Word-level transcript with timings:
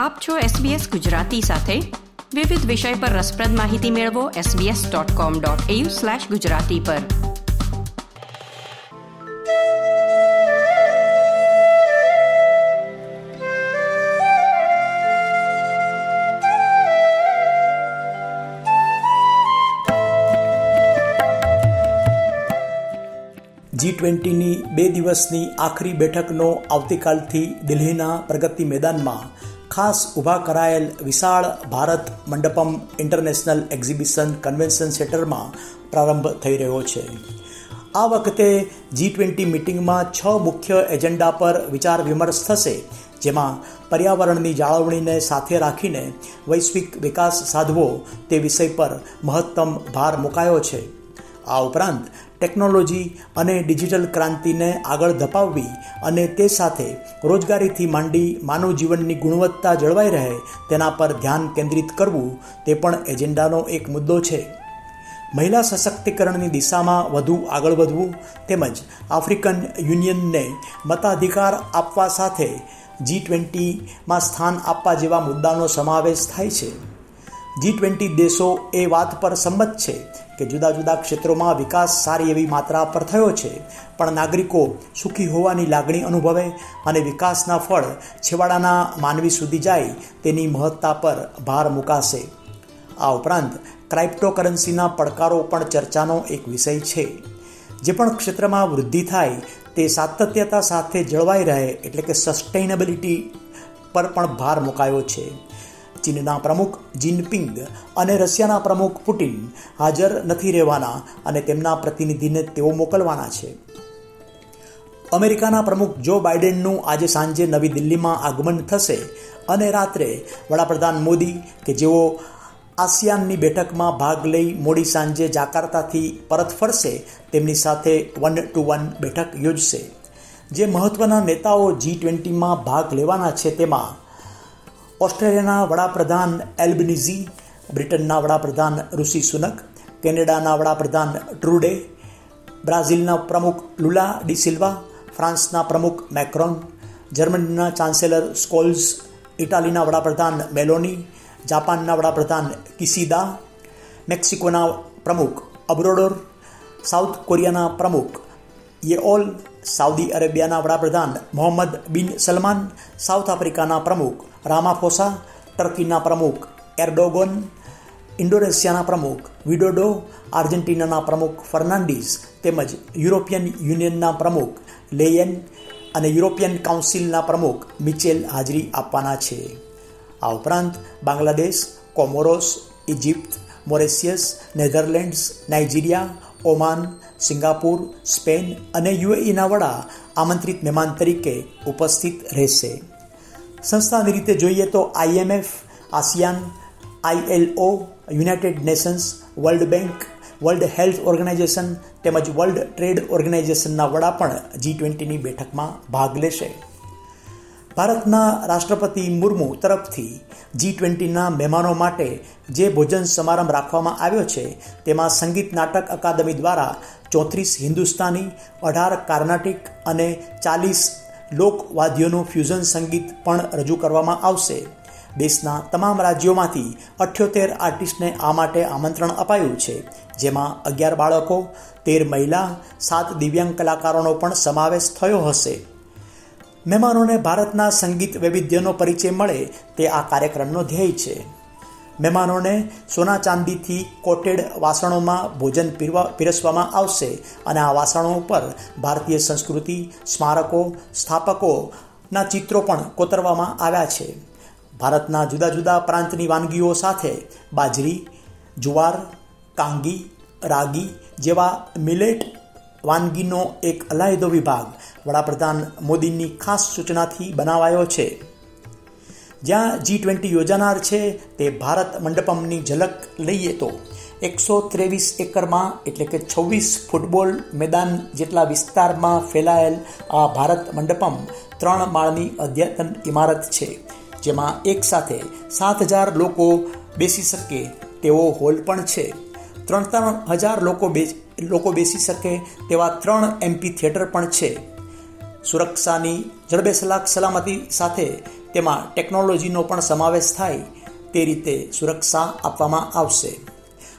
આપ 0.00 0.18
છો 0.28 0.38
SBS 0.38 0.90
ગુજરાતી 0.90 1.40
સાથે. 1.40 1.80
વિવિધ 2.34 2.66
વિષય 2.66 2.94
પર 2.94 3.08
રસપ્રદ 3.08 3.56
માહિતી 3.56 3.90
મેળવો 3.90 4.30
sbs.com.au/gujarati 4.30 6.80
પર. 6.80 6.98
જી 23.74 23.92
ટ્વેન્ટીની 23.92 24.62
બે 24.74 24.88
દિવસની 24.88 25.48
આખરી 25.58 25.92
બેઠકનો 25.92 26.62
આવતીકાલથી 26.70 27.54
દિલ્હીના 27.66 28.16
પ્રગતિ 28.16 28.64
મેદાનમાં 28.64 29.50
ખાસ 29.70 29.98
ઊભા 30.16 30.38
કરાયેલ 30.46 30.86
વિશાળ 31.02 31.44
Bharat 31.70 32.06
Mandapam 32.28 32.70
international 32.98 33.60
exhibition 33.70 34.30
convention 34.44 34.90
સેન્ટરમાં 34.90 35.52
પ્રારંભ 35.90 36.28
થઈ 36.42 36.56
રહ્યો 36.56 36.80
છે. 36.82 37.04
આ 37.94 38.06
વખતે 38.06 38.48
જી 38.92 39.10
ટ્વેન્ટી 39.10 39.44
મિટિંગમાં 39.44 40.10
છ 40.12 40.20
મુખ્ય 40.46 40.78
એજન્ડા 40.90 41.30
પર 41.30 41.56
વિચાર 41.70 41.98
વિમર્શ 42.02 42.42
થશે, 42.46 42.74
જેમાં 43.22 43.60
પર્યાવરણની 43.90 44.54
જાળવણીને 44.54 45.16
સાથે 45.20 45.56
રાખીને 45.58 46.04
વૈશ્વિક 46.48 46.88
વિકાસ 47.02 47.44
સાધવો 47.44 47.86
તે 48.28 48.38
વિષય 48.38 48.68
પર 48.78 48.92
મહત્તમ 49.24 49.70
ભાર 49.94 50.12
મુકાયો 50.16 50.60
છે. 50.60 50.99
આ 51.50 51.60
ઉપરાંત 51.60 52.04
ટેકનોલોજી 52.38 53.06
અને 53.36 53.54
ડિજિટલ 53.62 54.06
ક્રાંતિને 54.14 54.68
આગળ 54.84 55.12
ધપાવવી 55.12 55.72
અને 56.02 56.24
તે 56.38 56.46
સાથે 56.48 56.88
રોજગારીથી 57.24 57.86
માંડી 57.86 58.30
માનવ 58.42 58.72
જીવનની 58.74 59.14
ગુણવત્તા 59.14 59.74
જળવાઈ 59.74 60.10
રહે 60.10 60.38
તેના 60.70 60.90
પર 60.90 61.12
ધ્યાન 61.12 61.46
કેન્દ્રિત 61.56 61.92
કરવું 61.96 62.30
તે 62.66 62.74
પણ 62.74 63.04
એજન્ડાનો 63.08 63.60
એક 63.68 63.88
મુદ્દો 63.88 64.18
છે. 64.20 64.40
મહિલા 65.34 65.62
સશક્તિકરણની 65.62 66.48
દિશામાં 66.48 67.10
વધુ 67.12 67.36
આગળ 67.50 67.72
વધવું 67.72 68.14
તેમજ 68.48 68.76
આફ્રિકન 69.10 69.58
યુનિયનને 69.78 70.44
મતાધિકાર 70.86 71.54
આપવા 71.74 72.08
સાથે 72.08 72.48
જી 73.02 73.20
ટ્વેન્ટીમાં 73.20 74.20
સ્થાન 74.20 74.56
આપવા 74.64 74.94
જેવા 74.94 75.20
મુદ્દાનો 75.20 75.66
સમાવેશ 75.66 76.24
થાય 76.36 76.50
છે. 76.50 76.89
જી 77.58 77.72
ટ્વેન્ટી 77.72 78.08
દેશો 78.08 78.70
એ 78.74 78.86
વાત 78.86 79.20
પર 79.20 79.34
સંમત 79.34 79.76
છે 79.76 79.92
કે 80.38 80.46
જુદા 80.46 80.70
જુદા 80.70 80.94
ક્ષેત્રોમાં 80.94 81.58
વિકાસ 81.58 82.04
સારી 82.04 82.30
એવી 82.30 82.46
માત્રા 82.46 82.84
પર 82.84 83.02
થયો 83.02 83.30
છે. 83.30 83.60
પણ 83.96 84.12
નાગરિકો 84.12 84.74
સુખી 85.02 85.26
હોવાની 85.26 85.66
લાગણી 85.66 86.02
અનુભવે 86.02 86.48
અને 86.86 87.00
વિકાસના 87.00 87.58
ફળ 87.58 87.84
છેવાડાના 88.20 88.92
માનવી 88.98 89.30
સુધી 89.30 89.58
જાય 89.58 89.94
તેની 90.22 90.46
મહત્તા 90.46 90.92
પર 90.92 91.30
ભાર 91.46 91.68
મુકાશે. 91.68 92.22
આ 92.98 93.08
ઉપરાંત 93.08 93.52
ક્રાઇપ્ટોકરન્સીના 93.90 94.88
પડકારો 94.88 95.42
પણ 95.42 95.62
ચર્ચાનો 95.62 96.24
એક 96.30 96.48
વિષય 96.48 96.80
છે. 96.80 97.04
જે 97.82 97.92
પણ 97.92 98.08
ક્ષેત્રમાં 98.08 98.70
વૃદ્ધિ 98.70 99.02
થાય 99.02 99.40
તે 99.76 99.88
સાતત્યતા 99.88 100.60
સાથે 100.60 101.04
જળવાઈ 101.04 101.44
રહે 101.44 101.66
એટલે 101.66 102.02
કે 102.02 102.12
સસ્ટેનેબિલિટી 102.12 103.30
પર 103.92 104.06
પણ 104.06 104.26
ભાર 104.26 104.60
મુકાયો 104.60 105.02
છે. 105.02 105.49
ચીનના 106.04 106.38
પ્રમુખ 106.38 106.78
જિનપિંગ 106.96 107.58
અને 107.96 108.14
રશિયાના 108.16 108.58
પ્રમુખ 108.58 108.98
પુટિન 109.04 109.36
હાજર 109.78 110.12
નથી 110.24 110.52
રહેવાના 110.52 110.96
અને 111.26 111.40
તેમના 111.40 111.74
પ્રતિનિધિને 111.74 112.42
તેઓ 112.54 112.70
મોકલવાના 112.72 113.28
છે. 113.28 113.50
અમેરિકાના 115.12 115.62
પ્રમુખ 115.62 115.94
જો 115.98 116.20
બાઇડેનનું 116.20 116.82
આજે 116.86 117.06
સાંજે 117.06 117.46
નવી 117.46 117.68
દિલ્હીમાં 117.68 118.26
આગમન 118.26 118.58
થશે 118.70 118.98
અને 119.48 119.70
રાત્રે 119.70 120.10
વડાપ્રધાન 120.50 121.00
મોદી 121.02 121.36
કે 121.66 121.72
જેઓ 121.74 122.02
આસિયાનની 122.78 123.36
બેઠકમાં 123.36 123.96
ભાગ 123.98 124.26
લઈ 124.26 124.54
મોડી 124.54 124.84
સાંજે 124.84 125.28
જાકાર્તાથી 125.28 126.18
પરત 126.28 126.50
ફરશે, 126.60 126.92
તેમની 127.32 127.54
સાથે 127.54 127.94
વન 128.18 128.34
ટુ 128.34 128.62
વન 128.64 128.84
બેઠક 129.00 129.30
યોજશે. 129.36 129.80
જે 130.52 130.66
મહત્વના 130.66 131.24
નેતાઓ 131.24 131.66
જી 131.72 131.96
ટ્વેન્ટીમાં 131.96 132.64
ભાગ 132.64 132.94
લેવાના 132.94 133.30
છે 133.30 133.50
તેમાં 133.56 133.90
ઓસ્ટ્રેલિયાના 135.00 135.66
વડાપ્રધાન 135.66 136.32
એલ્બનિઝી, 136.58 137.28
બ્રિટનના 137.74 138.20
વડાપ્રધાન 138.20 138.74
ઋષિ 138.92 139.22
સુનક, 139.22 139.56
કેનેડાના 140.02 140.56
વડાપ્રધાન 140.56 141.12
ટ્રુડે, 141.30 141.70
બ્રાઝિલના 142.64 143.16
પ્રમુખ 143.16 143.62
લુલા 143.78 144.20
ડી 144.24 144.36
સિલ્વા, 144.36 144.74
ફ્રાન્સના 145.16 145.64
પ્રમુખ 145.64 146.00
મેક્રોન, 146.10 146.52
જર્મનીના 147.12 147.70
ચાન્સેલર 147.70 148.34
સ્કોલ્સ, 148.34 148.84
ઇટાલીના 149.38 149.84
વડાપ્રધાન 149.84 150.36
મેલોની, 150.52 151.06
જાપાનના 151.48 151.96
વડાપ્રધાન 151.96 152.50
કિસિદા 152.78 153.26
મેક્સિકોના 154.08 154.68
પ્રમુખ 155.04 155.40
અબ્રોડોર, 155.68 156.12
સાઉથ 156.84 157.16
કોરિયાના 157.24 157.68
પ્રમુખ 157.68 158.20
યેઓલ 158.82 159.36
સાઉદી 159.64 160.10
અરેબિયાના 160.10 160.60
વડાપ્રધાન 160.60 161.14
મોહમ્મદ 161.34 161.78
બિન 161.88 162.16
સલમાન, 162.18 162.70
સાઉથ 162.98 163.30
આફ્રિકાના 163.30 163.78
પ્રમુખ 163.78 164.24
રામાફોસા, 164.46 165.16
ટર્કીના 165.58 165.98
પ્રમુખ 165.98 166.48
એરડોગોન, 166.78 167.42
ઇન્ડોનેશિયાના 168.18 168.82
પ્રમુખ 168.82 169.30
વિડોડો, 169.46 170.02
આર્જેન્ટિનાના 170.32 171.00
પ્રમુખ 171.00 171.44
ફર્નાન્ડીઝ 171.52 172.18
તેમજ 172.42 172.70
યુરોપિયન 172.96 173.54
યુનિયનના 173.60 174.12
પ્રમુખ 174.12 174.56
લેયન 174.92 175.40
અને 175.94 176.08
યુરોપિયન 176.08 176.56
કાઉન્સિલના 176.56 177.20
પ્રમુખ 177.20 177.66
મિચેલ 177.80 178.26
હાજરી 178.26 178.70
આપવાના 178.74 179.16
છે. 179.16 179.56
આ 180.22 180.32
ઉપરાંત 180.32 180.74
Bangladesh, 181.04 181.66
Comoros, 181.94 182.58
Egypt, 182.88 183.32
Mauritius, 183.68 184.40
Netherlands, 184.56 185.30
Nigeria 185.50 186.08
Oman, 186.44 186.94
Singapore, 187.20 187.94
Spain 188.04 188.56
અને 188.74 188.90
યુએઈના 188.90 189.46
વડા 189.46 189.86
આમંત્રિત 190.16 190.62
મહેમાન 190.62 190.94
તરીકે 190.98 191.44
ઉપસ્થિત 191.66 192.20
રહેશે. 192.32 192.82
સંસ્થાની 193.62 194.12
રીતે 194.12 194.34
જોઈએ 194.34 194.66
તો 194.66 194.80
IMF, 194.94 195.48
ASEAN, 195.92 196.36
ILO, 197.04 197.86
United 198.12 198.64
Nations, 198.64 199.14
World 199.38 199.64
Bank, 199.64 200.06
World 200.42 200.62
Health 200.78 201.00
Organization 201.00 201.74
તેમજ 201.74 202.30
વર્લ્ડ 202.36 202.58
ટ્રેડ 202.58 203.06
ઓર્ગેનાઇઝેશનના 203.10 203.86
વડા 203.86 204.10
પણ 204.10 204.60
જી 204.60 204.74
ટ્વેન્ટીની 204.74 205.18
બેઠકમાં 205.18 205.92
ભાગ 205.92 206.16
લેશે. 206.16 206.69
ભારતના 207.76 208.46
રાષ્ટ્રપતિ 208.50 209.02
મુર્મુ 209.20 209.46
તરફથી 209.62 210.20
જી 210.56 210.72
ટ્વેન્ટીના 210.72 211.26
મહેમાનો 211.30 211.70
માટે 211.74 212.08
જે 212.56 212.66
ભોજન 212.68 213.04
સમારંભ 213.04 213.52
રાખવામાં 213.56 214.00
આવ્યો 214.00 214.24
છે, 214.24 214.44
તેમાં 214.84 215.10
સંગીત 215.10 215.52
નાટક 215.52 215.92
અકાદમી 215.96 216.34
દ્વારા 216.34 216.72
ચોત્રીસ 217.12 217.52
હિન્દુસ્તાની, 217.62 218.32
અઢાર 218.62 218.94
કાર્નાટિક 219.08 219.60
અને 219.86 220.08
ચાલીસ 220.42 220.82
લોકવાદ્યોનું 221.32 222.28
ફ્યુઝન 222.32 222.64
સંગીત 222.64 223.08
પણ 223.24 223.48
રજૂ 223.52 223.76
કરવામાં 223.76 224.22
આવશે. 224.22 224.58
દેશના 225.18 225.58
તમામ 225.72 225.98
રાજ્યોમાંથી 226.00 226.76
અઠ્યોતેર 227.00 227.48
આર્ટિસ્ટને 227.54 228.08
આ 228.20 228.32
માટે 228.32 228.60
આમંત્રણ 228.64 229.18
અપાયું 229.18 229.56
છે, 229.56 229.76
જેમાં 230.18 230.56
અગિયાર 230.64 230.96
બાળકો, 230.96 231.38
તેર 231.84 232.02
મહિલા, 232.04 232.48
સાત 232.80 233.18
દિવ્યાંગ 233.18 233.54
કલાકારોનો 233.54 234.14
પણ 234.14 234.40
સમાવેશ 234.44 234.94
થયો 235.00 235.20
હશે. 235.28 235.56
મહેમાનોને 236.66 237.16
ભારતના 237.16 237.70
સંગીત 237.70 238.16
વૈવિધ્યનો 238.16 238.72
પરિચય 238.72 239.10
મળે 239.10 239.44
તે 239.76 239.88
આ 239.88 240.02
કાર્યક્રમનો 240.02 240.62
ધ્યેય 240.62 240.92
છે. 240.92 241.40
મહેમાનોને 242.00 242.70
સોના 242.94 243.18
ચાંદીથી 243.18 243.86
કોટેડ 244.00 244.44
વાસણોમાં 244.58 245.38
ભોજન 245.38 245.70
પીરવા, 245.70 246.02
પીરસવામાં 246.02 246.70
આવશે 246.76 247.18
અને 247.46 247.60
આ 247.60 247.72
વાસણો 247.72 248.12
ઉપર 248.12 248.42
ભારતીય 248.80 249.18
સંસ્કૃતિ, 249.18 249.92
સ્મારકો, 250.06 250.76
સ્થાપકોના 250.94 252.24
ચિત્રો 252.24 252.60
પણ 252.60 252.82
કોતરવામાં 252.82 253.64
આવ્યા 253.64 253.86
છે. 253.86 254.14
ભારતના 254.78 255.24
જુદા 255.24 255.48
જુદા 255.48 255.78
પ્રાંતની 255.78 256.26
વાનગીઓ 256.26 256.72
સાથે 256.72 257.22
બાજરી, 257.52 258.08
જુવાર, 258.58 258.94
કાંગી, 259.54 260.10
રાગી 260.44 260.88
જેવા 261.18 261.66
મિલેટ 261.78 262.39
વાનગીનો 262.88 263.42
એક 263.70 263.78
અલાયદો 263.92 264.28
વિભાગ 264.34 264.68
વડાપ્રધાન 265.06 265.60
મોદીની 265.88 266.34
ખાસ 266.42 266.62
સૂચનાથી 266.74 267.30
બનાવાયો 267.38 267.86
છે. 267.94 268.06
જ્યાં 269.48 269.80
જી 269.86 269.98
ટ્વેન્ટી 270.00 270.34
યોજાનાર 270.36 270.78
છે 270.88 271.00
તે 271.38 271.46
ભારત 271.60 271.92
મંડપમની 272.04 272.64
ઝલક 272.68 272.96
લઈએ 273.26 273.52
તો 273.60 273.70
એકસો 274.28 274.56
ત્રેવીસ 274.72 275.06
એકરમાં 275.24 275.68
એટલે 275.88 276.06
કે 276.10 276.18
છવ્વીસ 276.32 276.68
ફૂટબોલ 276.88 277.30
મેદાન 277.60 277.92
જેટલા 278.18 278.50
વિસ્તારમાં 278.50 279.24
ફેલાયેલ 279.30 279.76
આ 280.18 280.26
ભારત 280.36 280.64
મંડપમ 280.76 281.16
ત્રણ 281.60 281.94
માળની 281.94 282.34
અદ્યતન 282.44 282.90
ઇમારત 283.10 283.42
છે, 283.54 283.68
જેમાં 284.24 284.58
એક 284.72 284.80
સાથે 284.90 285.18
સાત 285.58 285.78
હજાર 285.90 286.08
લોકો 286.20 286.46
બેસી 286.98 287.28
શકે 287.30 287.60
તેવો 288.02 288.24
હોલ 288.38 288.56
પણ 288.66 288.84
છે. 288.92 289.06
ત્રણ 289.66 289.86
ત્રણ 289.92 290.16
હજાર 290.30 290.58
લોકો 290.68 290.86
લોકો 291.40 291.72
બેસી 291.72 291.98
શકે 291.98 292.38
તેવા 292.68 292.88
ત્રણ 292.88 293.32
એમપી 293.42 293.70
થિયેટર 293.70 294.04
પણ 294.04 294.26
છે. 294.26 294.80
સુરક્ષાની 295.44 296.30
જડબેસલાક 296.50 297.06
સલામતી 297.06 297.66
સાથે 297.70 298.04
તેમાં 298.54 298.94
ટેકનોલોજીનો 298.94 299.62
પણ 299.62 299.80
સમાવેશ 299.80 300.34
થાય 300.36 300.58
તે 301.12 301.24
રીતે 301.24 301.72
સુરક્ષા 301.72 302.34
આપવામાં 302.44 302.98
આવશે. 302.98 303.40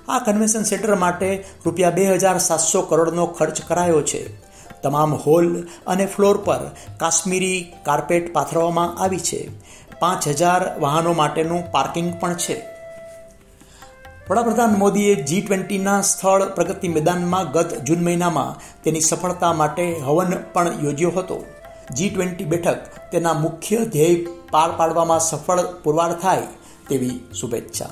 આ 0.10 0.20
કન્વેન્શન 0.20 0.64
સેન્ટર 0.64 0.96
માટે 0.96 1.44
રૂપિયા 1.66 1.90
બે 1.90 2.16
હજાર 2.16 2.38
સાતસો 2.38 2.82
કરોડનો 2.82 3.26
ખર્ચ 3.26 3.62
કરાયો 3.68 4.02
છે. 4.02 4.52
તમામ 4.82 5.16
હોલ 5.16 5.62
અને 5.88 6.06
ફ્લોર 6.06 6.38
પર 6.38 6.60
કાશ્મીરી 6.98 7.74
કાર્પેટ 7.84 8.34
પાથરવામાં 8.34 8.98
આવી 9.04 9.20
છે. 9.20 9.50
પાંચ 10.00 10.28
હજાર 10.28 10.80
વાહનો 10.80 11.14
માટેનું 11.14 11.72
પાર્કિંગ 11.72 12.14
પણ 12.20 12.34
છે. 12.34 12.71
વડાપ્રધાન 14.30 14.74
મોદીએ 14.78 15.14
જી 15.30 15.42
ટ્વેન્ટીના 15.42 16.02
સ્થળ 16.02 16.44
પ્રગતિ 16.58 16.88
મેદાનમાં 16.88 17.48
ગત 17.52 17.80
જૂન 17.84 18.02
મહિનામાં 18.04 18.60
તેની 18.84 19.02
સફળતા 19.02 19.54
માટે 19.54 19.86
હવન 20.08 20.36
પણ 20.54 20.84
યોજ્યો 20.84 21.12
હતો. 21.12 21.38
જી 21.96 22.10
ટ્વેન્ટી 22.10 22.44
બેઠક 22.44 22.82
તેના 23.12 23.34
મુખ્ય 23.46 23.80
ધ્યેય 23.86 24.28
પાર 24.52 24.70
પાડવામાં 24.78 25.20
સફળ 25.20 25.64
પુરવાર 25.84 26.14
થાય 26.14 26.48
તેવી 26.90 27.18
શુભેચ્છા. 27.34 27.92